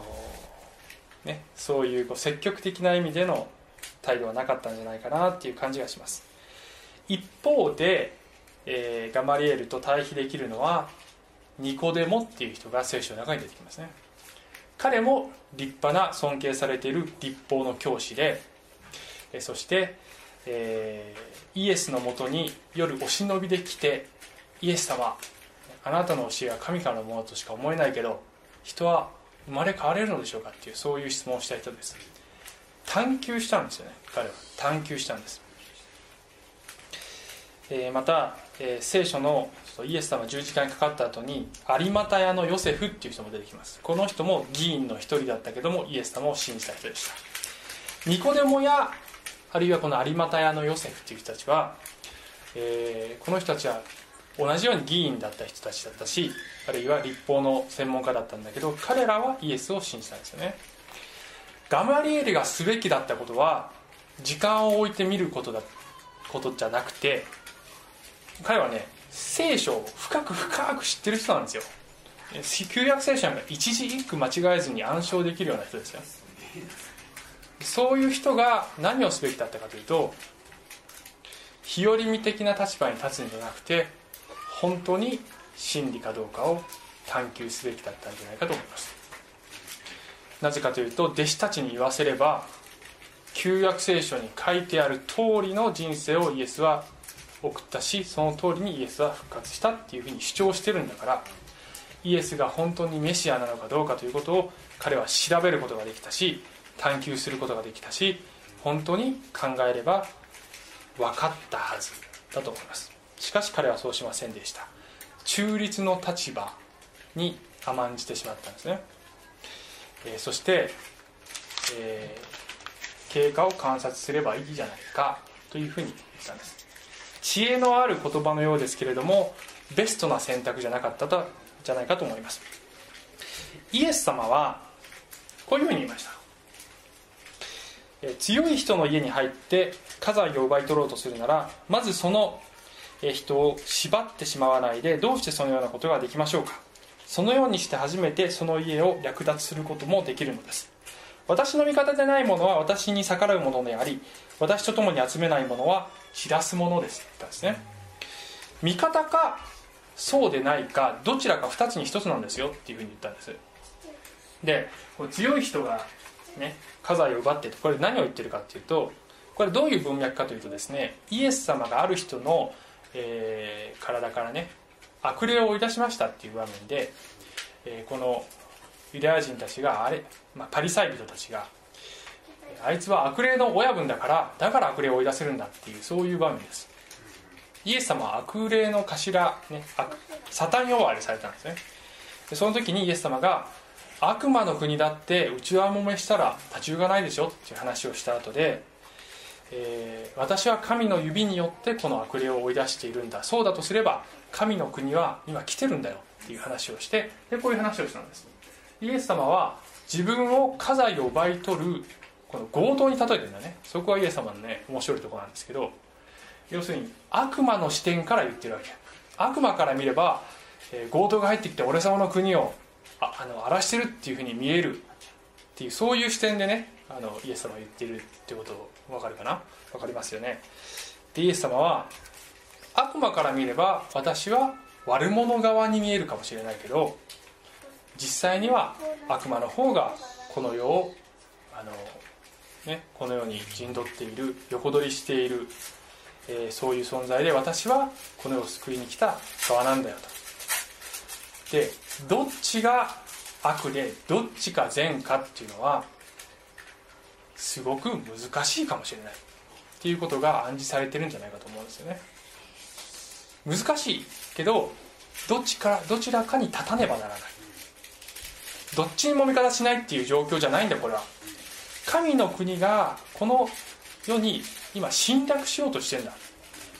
[1.24, 3.48] ねそういうこう積極的な意味での
[4.02, 6.22] 態度はなかったんじゃないかなっていう感じがします。
[7.08, 8.16] 一方で、
[8.66, 10.88] えー、ガマリエルと対比できるのは
[11.58, 13.90] ニコデモっていう人が聖書の中に出てきますね。
[14.76, 18.42] 彼も立派な尊敬されている立法の教師で
[19.38, 19.96] そして
[20.46, 24.06] えー、イエスのもとに夜お忍びで来て
[24.60, 25.16] イエス様
[25.84, 28.22] あなたの教えは神からのものとしか思えないけど
[28.62, 29.10] 人は
[29.46, 31.96] 生まれ変われるのでしょうかっていうそういう質問をした人です。
[32.86, 34.34] 探求したんですよね彼は。
[34.58, 35.40] 探求したんです、
[37.70, 39.48] えー、また、えー、聖書の
[39.82, 41.48] イエス様十字架にかかった後に
[41.80, 43.80] 有股屋のヨセフっていう人も出てきます。
[43.82, 48.10] この人も議員の一人だったけどもイエス様を信じた人でした。
[48.10, 48.92] ニコデモや
[49.52, 51.74] あるいはこの有股屋のヨセフっていう人たちは、
[52.54, 53.80] えー、この人たちは
[54.38, 56.30] 同じように議員だった人たちだったし
[56.68, 60.54] あるいは立法の専門家だったんだけど彼らはイエスを信じたんですよね。
[61.68, 63.70] ガマリエルがすべきだったことは
[64.22, 65.62] 時間を置いて見ることだ
[66.30, 67.24] ことじゃなくて
[68.42, 71.62] 彼はね聖書を深く深く知ってる人なんですよ。
[72.68, 76.00] 旧約聖書なんか一字一句間違えずに暗唱できるような人ですよ。
[77.60, 80.12] そういう人が何をすべきだったかというと
[81.62, 83.86] 日和見的な立場に立つんじゃなくて
[84.60, 85.20] 本当に
[85.56, 86.62] 真理かどうかを
[87.06, 88.94] 探求すべきだったんじゃないかと思います。
[90.42, 92.44] なぜかというと弟子たちに言わせれば
[93.32, 96.84] 旧約聖書に書いてある通りの人生をイエスは
[97.44, 101.24] 送ったしその通りにイエスは復活したっていうふうに主張してるんだから
[102.02, 106.42] イエスが本当にメシアなのかどうかということを彼は調べることができたし
[106.78, 108.20] 探求することができたし
[108.62, 110.06] 本当に考えれば
[110.96, 111.90] 分かったはず
[112.34, 112.92] だと思います。
[113.16, 114.66] しかし彼はそうしませんでした。
[115.24, 116.52] 中立の立場
[117.14, 118.80] に甘んじてしまったんですね、
[120.06, 120.68] えー、そして、
[121.78, 125.18] えー、経過を観察すればいいじゃないか
[125.50, 126.63] というふうに言ったんです。
[127.24, 129.34] 知恵のある言葉のようですけれども
[129.74, 131.26] ベストな選択じゃなかったと
[131.64, 132.42] じゃないかと思います。
[133.72, 134.60] イエス様は
[135.46, 136.10] こういうふうに言いました。
[138.18, 142.42] 強い人の家に入って家財を奪い取ろうとするならまずその
[143.00, 146.60] 人を縛ってしまわないでどうしてそのようなことができましょうか。
[147.06, 150.73] そのようにして初めてその家を略奪することもできるのです。
[151.26, 154.00] 私の味方でないものは私に逆らうものであり
[154.38, 157.00] 私と共に集めないものは散らすものです。
[157.00, 157.56] って言ったんですね
[158.62, 159.38] 味方か
[159.96, 163.34] そうでないかどちらか2つに1つなんですよっていうふうに言ったんです。
[164.42, 164.68] で
[165.10, 165.86] 強い人が
[166.38, 168.92] ね家財を奪ってこれ何を言ってるかっていうと
[169.34, 172.52] これどういう文脈かというとですねイエス様がある人の、
[172.92, 174.50] えー、体からね
[175.02, 176.92] 悪霊を追い出しましたっていう場面で、
[177.64, 178.24] えー、この
[178.94, 180.04] ユダヤ人たちがあれ、
[180.36, 181.44] まあ、パリサイ人たちが
[182.64, 186.68] あいつは悪霊の親分だからだから悪霊を追い出せるんだっていうそういう場面です。
[187.64, 189.64] イエス様は悪霊の頭、ね、
[190.30, 191.56] サタン呼ばわりされたんですね。
[192.30, 193.48] でその時にイエス様が
[194.00, 198.62] 悪魔の国だって内輪もめしたら立ち行かないでしょっていう話をした後で、
[199.50, 203.24] えー、私は神の指によってこの悪霊を追い出しているんだ。
[203.24, 208.33] そうだとすれば神の国は今来てるんだよっていう話をしてでこういう話をしたんです。
[208.80, 209.56] イエス様は
[209.92, 211.84] 自分を家財を奪い取る
[212.28, 213.56] この強盗に例えてるんだね。
[213.62, 215.70] そこはイエス様のね面白いとこなんですけど
[216.50, 218.70] 要するに悪魔の視点から言ってるわけ。
[219.16, 220.22] 悪魔から見れば、
[220.72, 222.52] えー、強盗が入ってきて俺様の国を
[223.00, 224.76] ああの荒らしてるっていうふうに見える。
[224.76, 224.80] っ
[225.56, 229.40] ていうそういう視点でねあのイエス様が言ってるってこと分かるかな？
[229.72, 230.42] 分かりますよね。
[231.14, 231.86] でイエス様は
[232.74, 236.96] 悪魔から見れば私は悪者側に見えるかもしれないけど
[237.96, 238.74] 実際には
[239.08, 239.94] 悪魔の方が
[240.34, 240.94] この世を
[241.54, 241.72] あの、
[242.66, 245.46] ね、この世に陣取っている横取りしている、
[246.28, 249.16] えー、そういう存在で私はこの世を救いに来た
[249.48, 251.56] 側なんだよと。
[251.56, 251.70] で
[252.08, 252.88] どっちが
[253.42, 255.84] 悪でどっちか善かっていうのは
[257.36, 259.12] すごく難しいかもしれない。
[259.12, 259.16] っ
[259.84, 262.00] ていうことが暗示されてるんじゃないかと思うんですよね。
[263.46, 264.04] 難しい
[264.34, 264.72] けど
[265.28, 267.20] どっちかどちらかに立たねばならない。
[268.76, 271.02] どっちにも味方しないっていう状況じゃないんだこれは。
[271.86, 273.48] 神の国がこの
[274.06, 274.42] 世に
[274.74, 276.12] 今侵略しようとしてんだ。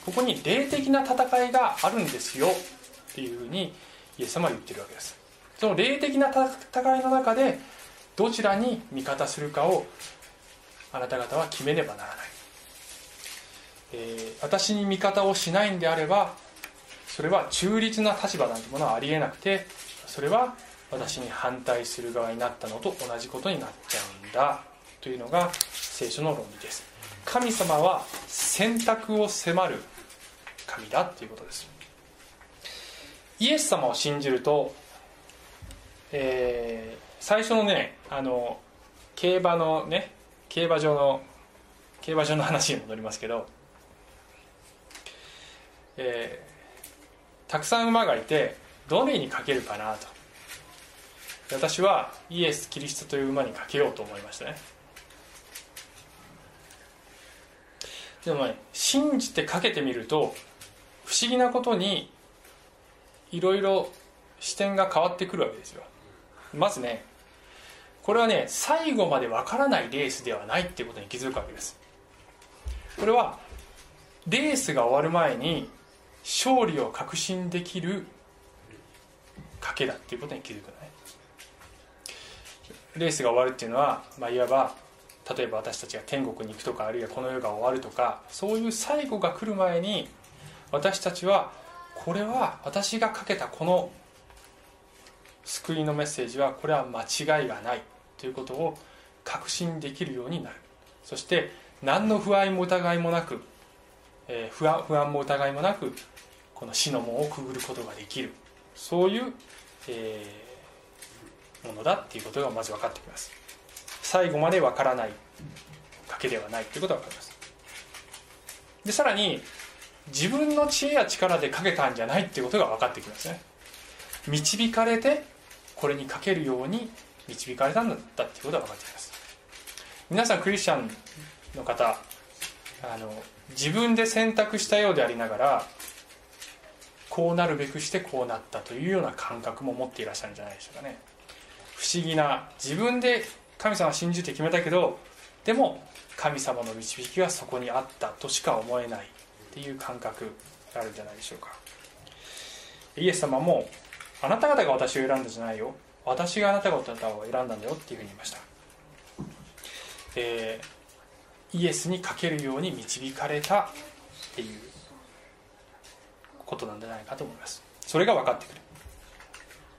[0.05, 3.73] ここに霊的な戦いがあるんですよっていうふうに
[4.17, 5.17] イエス様は言ってるわけです。
[5.57, 7.59] その霊的な戦いの中で
[8.15, 9.85] どちらに味方するかを
[10.91, 12.17] あなた方は決めねばならない、
[13.93, 16.33] えー、私に味方をしないんであれば
[17.07, 19.65] それは中立な立場なんてものはありえなくて
[20.05, 20.55] それは
[20.91, 24.61] 私に反対する側になったのと同じことになっちゃうんだ
[25.01, 26.83] というのが聖書の論理です。
[27.25, 29.75] 神様は選択を迫る
[30.67, 31.67] 神だということです。
[33.39, 34.73] イエス様を信じると、
[36.11, 38.59] えー、最初のねあの
[39.15, 40.11] 競馬のね
[40.49, 41.21] 競馬場の
[42.01, 43.47] 競馬場の話に戻りますけど、
[45.97, 48.55] えー、たくさん馬がいて
[48.87, 50.14] どれにかけるかなと。
[51.51, 54.55] 私はイエス・キリストという馬にかけようと思いましたね。
[58.25, 60.33] でもね信じてかけてみると
[61.05, 62.11] 不思議なことに
[63.31, 63.91] いろいろ
[64.39, 65.83] 視点が変わってくるわけですよ。
[66.53, 67.05] まずね
[68.01, 71.79] これはね最後までわからないレースではないっていうことに気づくわけです。
[72.99, 73.37] これは
[74.27, 75.69] レースが終わる前に
[76.23, 78.07] 勝利を確信できる
[79.61, 80.71] 賭けだっていうことに気づく
[82.99, 84.73] レースが終わるっていうのは、まあ、いわば
[85.35, 90.07] 例えば私たちが天国に行くとかあるいはこの世が終わるとかそういう最後が来る前に
[90.71, 91.51] 私たちは
[91.95, 93.89] これは私がかけたこの
[95.43, 97.81] 救いのメッセージはこれは間違いがない
[98.17, 98.77] ということを
[99.23, 100.55] 確信できるようになる。
[101.03, 103.41] そして何の不安も疑いもなく、
[104.27, 105.93] えー、不安不安も疑いもなく
[106.53, 108.31] この死の門をくぐることができる。
[108.75, 109.33] そういう、
[109.87, 110.44] えー、
[111.65, 113.31] ものだっていうことがまず分かってきます。
[114.01, 115.09] 最後まで分からない
[116.07, 117.37] 賭けではないということが分かります。
[118.85, 119.41] でさらに
[120.07, 123.41] 自分の知恵や力でかけたんじゃないっていうことが分かってきますね。
[124.27, 125.23] 導かれて
[125.75, 126.89] これにかけるように
[127.27, 129.11] 導かれたんだっていうことが分かってきます。
[130.09, 130.89] 皆さんクリスチャン
[131.55, 131.97] の方
[132.83, 133.11] あの
[133.49, 135.67] 自分で選択したようでありながら
[137.09, 140.99] こうなるべくしてこうなったというような感覚も持っていらっしゃるんじゃないでしょうかね。
[141.75, 143.23] 不思議な自分で
[143.57, 144.97] 神様信じて決めたけど
[145.43, 145.83] でも
[146.17, 149.03] 神様の導きはそこにあったとしか思えないっ
[149.53, 150.31] ていう感覚
[150.73, 151.53] があるんじゃないでしょうか。
[152.97, 153.67] イエス様も
[154.21, 155.75] あなた方が私を選んだじゃないよ。
[156.05, 158.37] 私があなた方を選んだんだよっていうふうに言いました、
[160.15, 163.65] えー、イエスにかけるように導かれたっ
[164.35, 164.59] ていう
[166.45, 167.63] ことなんじゃないかと思います。
[167.81, 168.61] それが分かってくる。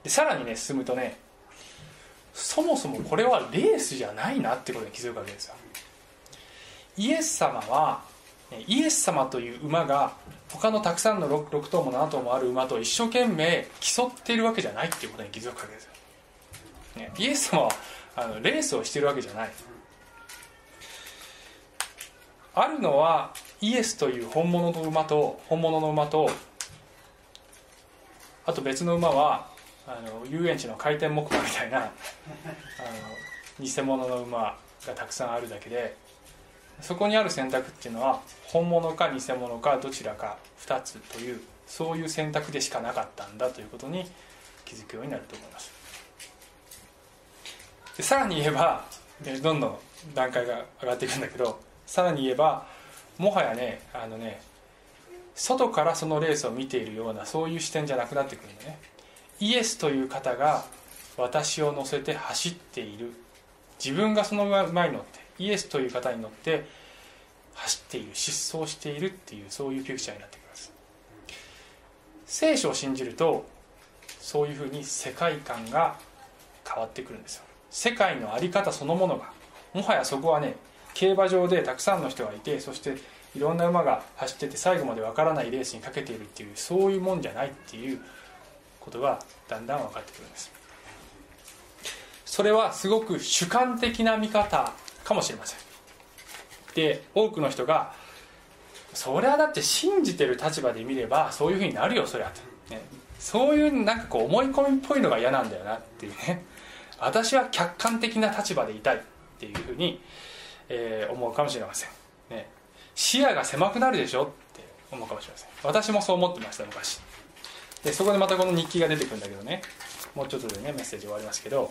[0.02, 1.16] でさらにね進むとね
[2.37, 5.55] そもそもこれはレースじゃないなってことに気づくわけですよ。
[6.99, 8.03] イエス様は
[8.66, 10.12] イエス様という馬が
[10.53, 15.90] 他のたくさんの 6, 6頭も7頭もある馬と一生懸命競っているわけじゃないっていうことに気づくわけですよ、
[16.96, 17.70] ね、イエス様は
[18.14, 19.51] あのレースをしているわけじゃない。
[22.55, 26.31] あるのはイエスという本物の馬と本物の馬と
[28.44, 29.55] あと別の馬は
[29.87, 31.90] あの遊園地の回転木馬みたいなあの
[33.64, 35.96] 偽物の馬がたくさんあるだけで
[36.81, 44.05] そこにある選択っていうのは本物か偽物かどちらか2つというそういう選択でしかなかったんだということに
[44.64, 45.72] 気づくようになると思います。
[47.96, 48.85] でさらに言えば
[49.42, 49.79] どんどん
[50.14, 52.66] 段階が上がっていくんだけどさらに言えば
[53.16, 54.42] もはやねあのね
[55.35, 58.79] 外からそのレースを見ているようなそういう視点じゃなくなってくるんだね。
[59.40, 60.64] イエスという方が
[61.16, 63.12] 私を乗せて走っている。
[63.83, 66.64] 自分がその前に乗ってイエスという方に乗って
[67.55, 70.72] 走っている失踪しているっていうそういうピクチャーになってきます。
[72.27, 73.46] 聖書を信じると
[74.20, 75.99] そういうふうに世界観が
[76.66, 77.44] 変わってくるんですよ。
[77.70, 79.31] 世界の在り方そのものが
[79.75, 80.57] もはやそこはね
[80.94, 82.96] 競馬場でたくさんの人がいてそして
[83.37, 88.01] いろんな馬が走ってて最後までわからないレースにかけているっていうそういうもんじゃないっていう
[88.87, 89.18] ことが
[89.49, 90.53] だんだん分かってくるんです。
[92.25, 94.72] それはすごく主観的な見方
[95.05, 95.59] かもしれません。
[96.75, 97.94] で多くの人が
[98.94, 102.31] それはだって信じてる立場で見ればそういうふうになるよそりゃ
[102.68, 102.83] と、ね、
[103.18, 106.44] そういうなんかこう思い込みっぽいのが嫌なんだよなっていうね。
[106.99, 109.01] 私は客観的な立場でいたいっ
[109.38, 110.01] ていうふうに、
[110.68, 111.90] えー、思うかもしれません、
[112.31, 112.49] ね、
[112.94, 115.49] 視野が狭くなるでしょって思うかもしれません。
[115.62, 117.01] 私もそう思ってました昔。
[117.87, 119.62] でそこでまたこの日記が出てくるんだけどね。
[120.16, 121.70] もうちょっとでねメッセージ終わりますけど。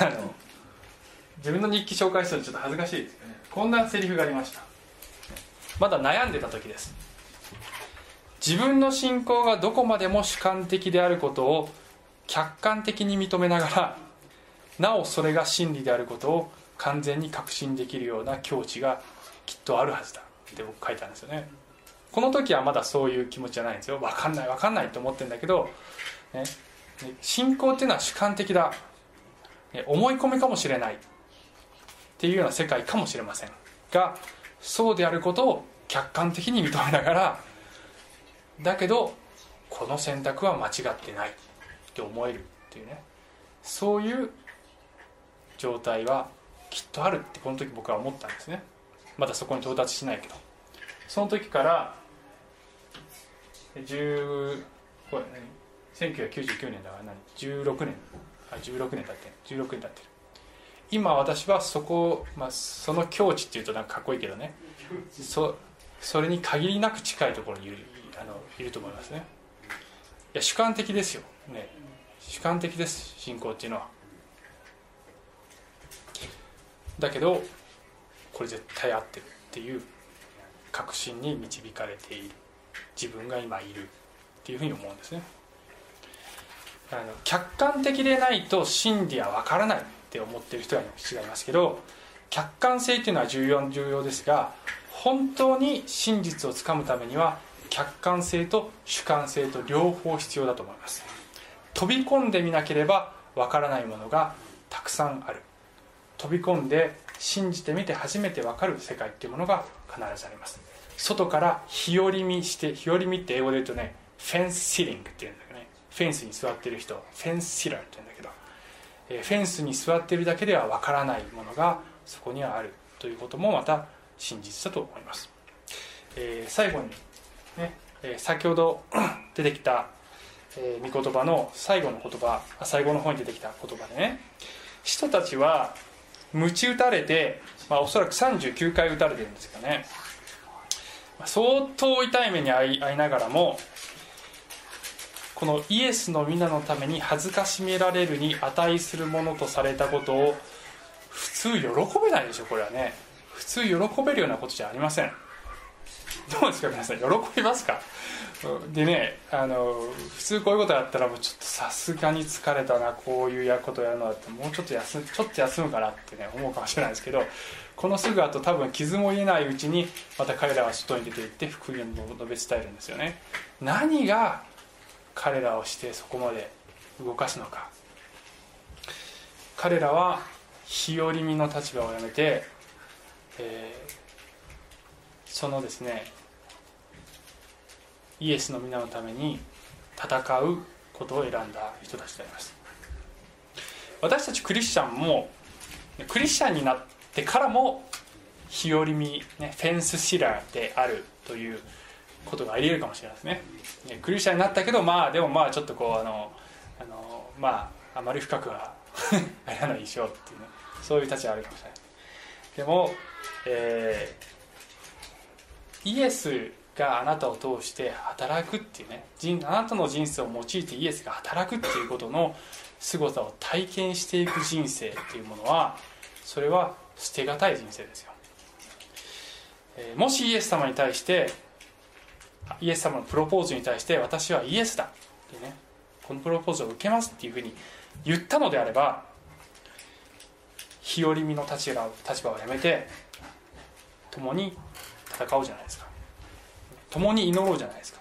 [0.00, 0.32] あの
[1.38, 3.36] 自分の日記紹介するとちょっと恥ずかしいですよね。
[3.50, 4.60] こんなセリフがありました。
[5.80, 6.94] まだ悩んでた時です。
[8.46, 11.68] 自分の信仰がどこまでも主観的であることを
[12.28, 13.96] 客観的に認めながら
[14.78, 19.02] なおそれが真理であることを完全に確信できるような境地が
[19.44, 20.20] きっとあるはずだ。
[20.20, 21.48] って僕書いたんですよね。
[22.12, 23.98] この時はまだそういう気持ちじゃないんですよ。
[23.98, 25.68] 分かんない分かんないと思ってるんだけど、
[26.34, 26.44] ね、
[27.20, 28.72] 信仰っていうのは主観的だ。
[29.86, 30.98] 思い込みかもしれないっ
[32.18, 33.50] ていうような世界かもしれません。
[33.90, 34.14] が
[34.60, 37.40] そうであることを客観的に認めながら
[38.60, 39.14] だけど
[39.68, 41.32] この選択は間違ってないっ
[41.94, 43.02] て思えるっていうね。
[43.62, 44.30] そういう
[45.56, 46.28] 状態は
[46.68, 48.62] きっとあるってこの時僕は思ったんですね。
[49.16, 50.34] まだそこに到達しないけど。
[51.08, 51.94] その時から
[53.76, 54.62] 10
[55.10, 55.24] これ
[55.94, 57.94] 1999年だから何？16年。
[58.50, 59.90] あ16年経って16年経ってる。
[60.90, 64.54] 今私はそこ、まあ、その境地っていうとなんかかっこいいけどね。
[65.10, 65.56] そ
[66.00, 67.78] それに限りなく近いところにいる
[68.20, 69.24] あのいると思いますね。
[70.34, 71.68] いや主観的ですよ、ね、
[72.20, 73.88] 主観的です信仰っていうのは。
[76.98, 77.42] だけど
[78.32, 79.82] これ絶対合ってるっていう
[80.70, 82.30] 確信に導かれている。
[83.00, 83.86] 自分が今いるっ
[84.44, 85.22] ていうふうに思うんですね。
[86.90, 91.80] あの客観的でないと真理は分からないって思ってる人は違いますけど
[92.28, 94.52] 客観性っていうのは重要重要ですが
[94.90, 97.38] 本当に真実をつかむためには
[97.70, 101.02] 客観性と主観性と両方必要だと思います。
[101.72, 104.34] 飛び込んでみなければ分からないものが
[104.68, 105.40] たくさんある。
[106.18, 110.60] 飛び込んで信じてみて初めて分かる世界っていうものが必ずあります。
[110.96, 115.66] 外から日和見して日和見って英語で言うとねフェンスシリングっていうんだけどね。
[115.90, 118.28] フェンスに座ってる人フェンスシラーって言うんだけど、
[119.10, 123.86] えー、フェンスに座ってるだけでは分からないものがそこにはあるということもまた
[124.16, 125.28] 真実だと思います、
[126.16, 126.88] えー、最後に
[127.58, 128.82] ね、えー、先ほど
[129.34, 129.88] 出てきた、
[130.56, 134.20] えー、御言葉の最後の言葉最後の方に出てきた言葉でね。
[134.82, 135.74] 人たちは
[136.32, 139.84] 鞭打たれて、まあ、おそらく39回打たれてるんですけどね。
[141.24, 143.58] 相当痛い目に遭いながらも
[145.42, 150.36] このイエスの皆のために恥ずかしめられるに値するものとされたことを
[151.10, 151.66] 普通喜
[152.04, 152.94] べないでしょこれはね。
[153.34, 155.12] 普通喜べるようなことじゃありません。
[156.40, 157.04] どうですか皆さん喜
[157.36, 157.80] びますか？
[158.72, 159.72] でねあの
[160.16, 167.22] 普通こういうことやったらもうちょっとさすがに疲れたなこういうやことやるのだってもうちょっと休ちょっと休むかなってね思うかもしれないですけど
[167.76, 169.86] このすぐ後多分傷も癒えないうちに
[170.18, 171.84] また彼らは外に出て行って福音を
[172.26, 173.20] 述べ伝えるんですよね。
[173.60, 174.42] 何が
[175.14, 176.50] 彼らをしてそこまで
[177.00, 177.68] 動かすのか。
[179.56, 180.20] 彼らは
[180.66, 182.42] 日和見の立場をやめて、
[183.38, 184.01] えー、
[185.32, 186.04] そのですね
[188.20, 189.40] イエスの皆のために
[189.96, 190.58] 戦う
[190.92, 192.54] ことを選んだ人たちであります。
[194.02, 195.30] 私たちクリスチャンも
[196.06, 197.82] クリスチャンになってからも
[198.48, 201.58] 日和見、ね、フェンスシラーであるという
[202.26, 203.42] ことがありえるかもしれないですね。
[204.02, 206.30] クリスチャンになったけどまあでもまあちょっとこうあの
[206.78, 208.74] あのまああまり深くは
[209.48, 210.46] やらないでしょうっていうね。
[210.82, 211.78] そういう立場あるかもしれない。
[212.58, 212.90] でも、
[213.46, 214.41] えー、
[215.84, 219.04] イエスがあなたを通して働くっていうね
[219.44, 222.34] あなたの人生を用いてイエスが働くっていうことの
[222.78, 225.76] 凄さを体験していく人生っていうものは
[226.24, 228.12] それは捨てがたい人生ですよ、
[229.76, 231.30] えー、もしイエス様に対して
[232.60, 235.54] イエス様のプロポーズに対して私はイエスだってね
[236.02, 237.54] このプロポーズを受けますっていうふうに
[238.04, 239.04] 言ったのであれば
[240.80, 242.88] 日和見の立場立場をやめて
[244.10, 244.56] 共に
[245.12, 245.86] 戦おうじゃないですか。
[246.90, 248.00] 共に祈ろうじゃないですか。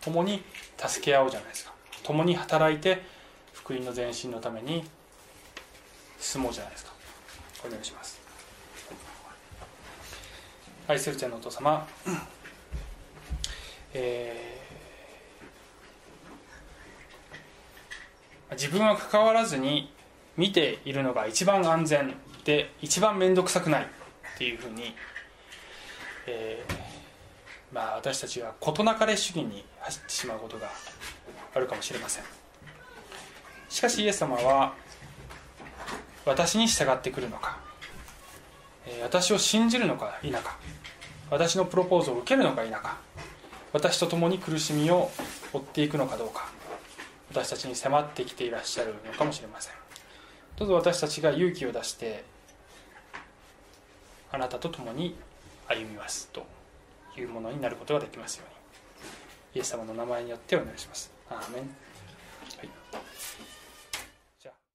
[0.00, 0.42] 共に
[0.76, 1.72] 助け合おうじゃないですか。
[2.02, 3.02] 共に働いて
[3.52, 4.84] 福音の前進のために
[6.18, 6.92] 進もうじゃないですか。
[7.66, 8.20] お願いします。
[10.88, 11.86] 愛する天のお父様、
[13.94, 19.92] えー、自分は関わらずに
[20.36, 22.14] 見ているのが一番安全
[22.44, 23.86] で一番面倒くさくないっ
[24.36, 24.94] ていうふうに、
[26.26, 26.74] えー
[27.72, 30.70] まあ、私たちは事なかれ主義に走ってしまうことが
[31.54, 32.24] あるかもしれません。
[33.68, 34.74] しかしイエス様は
[36.26, 37.58] 私に従ってくるのか
[39.02, 40.58] 私を信じるのか否か
[41.30, 42.98] 私のプロポーズを受けるのか否か
[43.72, 45.10] 私と共に苦しみを
[45.52, 46.50] 負っていくのかどうか
[47.30, 49.72] 私たちに迫ってきていらっしゃるのかもしれません。
[50.56, 52.24] どうぞ私たちが勇気を出して
[54.30, 55.16] あなたと共に
[55.68, 56.46] 歩みますと
[57.16, 58.52] いうものになることができますように。
[59.54, 61.10] イエス様の名前によってお願いします。
[61.28, 61.68] アーメン、は
[62.64, 62.68] い。